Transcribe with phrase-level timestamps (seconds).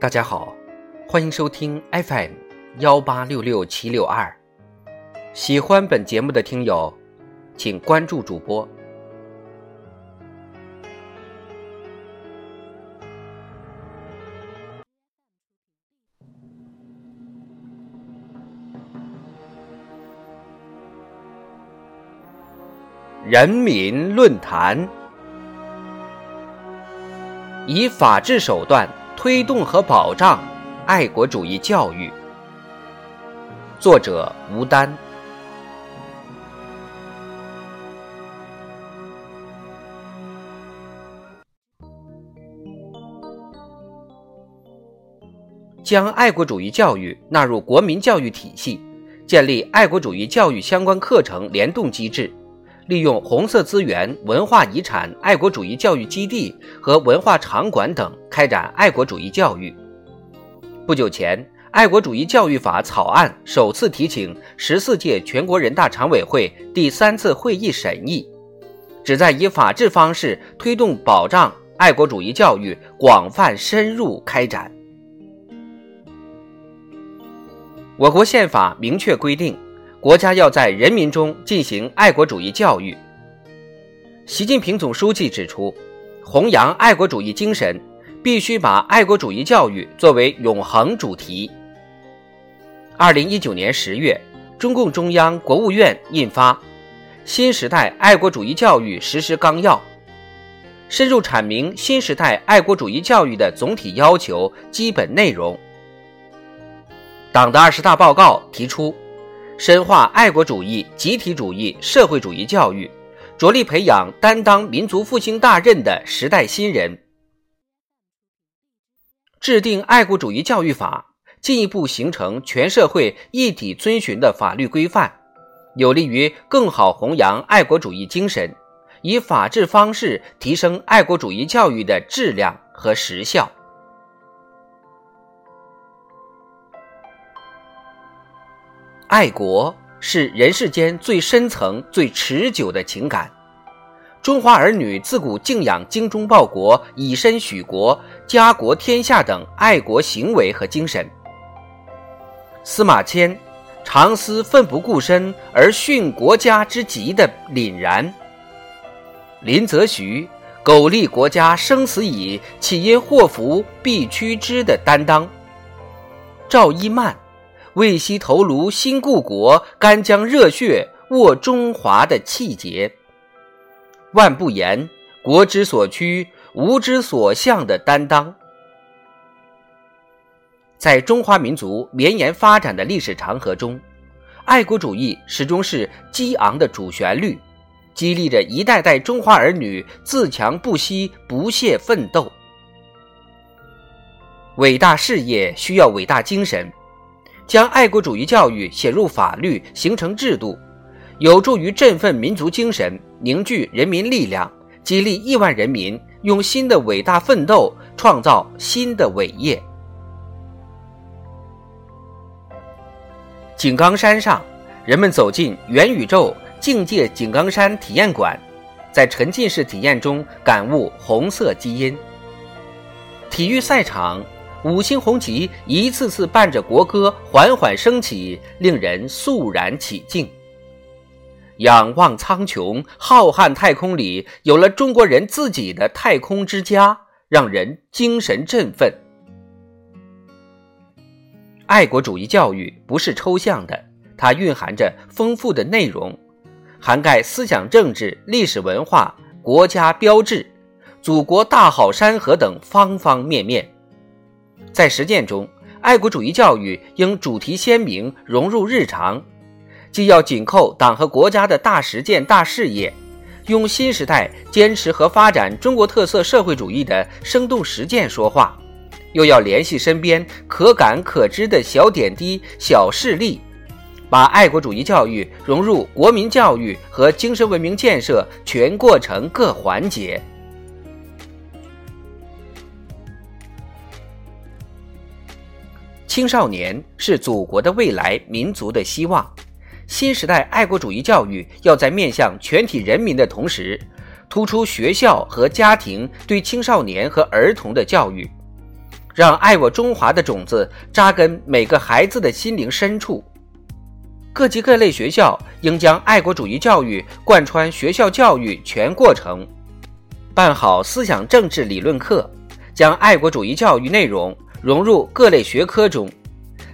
[0.00, 0.54] 大家好，
[1.06, 2.30] 欢迎收听 FM
[2.78, 4.34] 幺八六六七六二。
[5.34, 6.90] 喜欢本节目的听友，
[7.54, 8.66] 请关注主播。
[23.26, 24.88] 人民论坛
[27.66, 28.88] 以法治手段
[29.22, 30.42] 推动和保障
[30.86, 32.10] 爱国主义教育。
[33.78, 34.90] 作者吴丹。
[45.84, 48.80] 将爱国主义教育纳入国民教育体系，
[49.26, 52.32] 建立爱国主义教育相关课程联动机制。
[52.90, 59.72] 利用红色资源、文化遗产、爱国主义教育基地和文化场馆等开展爱国主义教育。
[60.88, 61.38] 不久前，
[61.70, 68.28] 《爱国主义教育法》草案首次提请十四届全国人大常委会第三次会议审议，
[69.04, 74.68] 旨在以法治方式推动保障爱国主义教育广泛深入开展。
[77.96, 79.56] 我国宪法明确规定。
[80.00, 82.96] 国家要在人民中进行爱国主义教育。
[84.24, 85.74] 习近平总书记指出，
[86.24, 87.78] 弘扬爱国主义精神，
[88.22, 91.50] 必须把爱国主义教育作为永恒主题。
[92.96, 94.18] 二零一九年十月，
[94.58, 96.54] 中共中央、国务院印发
[97.26, 99.76] 《新时代爱国主义教育实施纲要》，
[100.88, 105.58] 深入阐明新时代爱国主义教育的总体要求、基本内容。
[107.32, 108.94] 党的二十大报告提出。
[109.60, 112.90] 深化爱国主义、集体主义、社会主义教育，
[113.36, 116.98] 着力培养担当民族复兴大任的时代新人。
[119.38, 125.12] 制定爱国主义教育法，进一步形成全社会一体遵循的法律规范，
[125.76, 128.50] 有利于更好弘扬爱国主义精神，
[129.02, 133.52] 以法治方式提升爱国主义教育的质量和实效。
[139.10, 143.28] 爱国是人世间最深层、最持久的情感。
[144.22, 151.04] 中华儿女自古敬仰精忠报国、以身许国、家国天下等爱国行为和精神。
[152.62, 153.36] 司马迁
[153.82, 158.14] 常思奋不顾身而殉国家之急的凛然。
[159.40, 160.28] 林则徐
[160.62, 165.28] 苟利国家生死以，岂因祸福避趋之的担当。
[166.48, 167.19] 赵一曼。
[167.74, 172.92] 为惜头颅新故国，干将热血握中华的气节。
[174.14, 174.88] 万不言
[175.22, 178.34] 国之所趋，吾之所向的担当。
[180.76, 183.78] 在中华民族绵延发展的历史长河中，
[184.44, 187.38] 爱国主义始终是激昂的主旋律，
[187.94, 192.32] 激励着一代代中华儿女自强不息、不懈奋斗。
[194.56, 196.68] 伟大事业需要伟大精神。
[197.50, 200.56] 将爱国主义教育写入法律，形成制度，
[201.18, 204.48] 有助于振奋民族精神，凝聚人民力量，
[204.84, 209.60] 激励亿万人民用新的伟大奋斗创造新的伟业。
[213.56, 214.40] 井冈山上，
[214.84, 218.38] 人们走进元宇宙境界井冈山体验馆，
[218.92, 221.98] 在沉浸式体验中感悟红色基因。
[223.28, 224.22] 体育赛场。
[224.62, 230.28] 五星红旗一次次伴着国歌缓缓升起，令人肃然起敬。
[231.58, 236.98] 仰望苍穹，浩瀚太空里有了中国人自己的太空之家，
[237.28, 238.92] 让人精神振奋。
[241.66, 243.84] 爱国主义教育不是抽象的，
[244.16, 246.18] 它蕴含着丰富的内容，
[246.80, 250.44] 涵盖思想政治、历史文化、国家标志、
[251.00, 253.66] 祖国大好山河等方方面面。
[254.72, 255.48] 在实践中，
[255.80, 259.22] 爱国主义教育应主题鲜明，融入日常，
[259.90, 262.92] 既要紧扣党和国家的大实践大事业，
[263.46, 268.56] 用新时代坚持和发展中国特色社会主义的生动实践说话，
[269.12, 273.40] 又要联系身边可感可知的小点滴、小事例，
[274.08, 280.20] 把爱国主义教育融入国民教育和精神文明建设全过程各环节。
[286.10, 289.24] 青少年是祖国的未来，民族的希望。
[289.86, 293.80] 新时代爱国主义教育要在面向全体人民的同时，
[294.28, 298.28] 突出学校和家庭对青少年和儿童的教育，
[299.14, 303.22] 让爱我中华的种子扎根每个孩子的心灵深处。
[304.32, 309.46] 各级各类学校应将爱国主义教育贯穿学校教育全过程，
[310.34, 312.28] 办好思想政治理论课，
[312.74, 316.08] 将爱国主义教育内容融入各类学科中。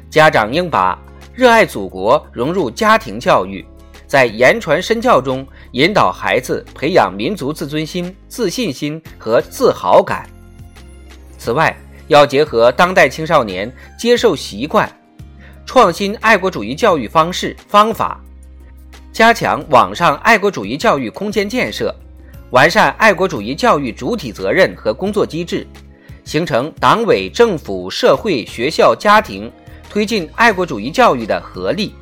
[0.08, 0.98] 家长应把
[1.34, 3.64] 热爱祖国融入家庭教育，
[4.06, 10.28] 在言传身教中引导孩子培养民族自尊心、自信心和自豪感。
[11.36, 11.76] 此外，
[12.08, 14.90] 要结合当代青少年接受习惯。
[15.66, 18.20] 创新爱国主义教育方式方法，
[19.12, 21.94] 加强网上爱国主义教育空间建设，
[22.52, 25.66] 完善爱国主义教育主体责任和工作机制，
[26.26, 29.50] 形成党委政府社会学校家庭
[29.88, 31.94] 推进爱国主义教育的合力。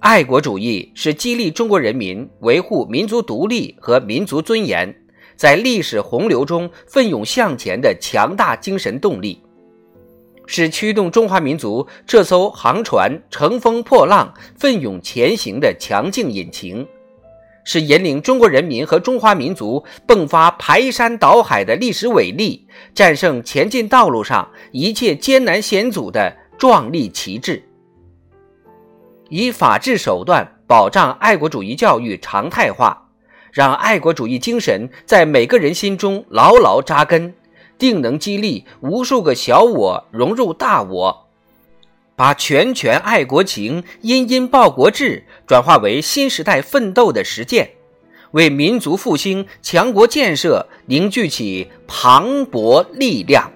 [0.00, 4.94] 爱国主义是激励中国人民维护民族独立和民族尊严。
[5.34, 9.42] 在历史洪流中奋勇向前的强大精神动力，
[10.46, 16.86] 是驱动中华民族这艘航船乘风破浪、奋勇前行的强劲引擎，
[17.64, 27.62] 是引领中国人民和中华民族迸发排山倒海的历史伟力、战胜前进道路上一切艰难险阻的壮丽旗帜。
[29.28, 33.00] 以法治手段保障爱国主义教育常态化。
[33.54, 37.32] 让爱国主义精神在每个人心中牢牢扎根，
[37.78, 41.23] 定能激励无数个小我融入大我，
[42.16, 47.70] 把拳拳爱国情、殷殷报国志转化为新时代奋斗的实践，
[48.30, 53.50] 为民族复兴、强国建设凝聚起磅礴力量。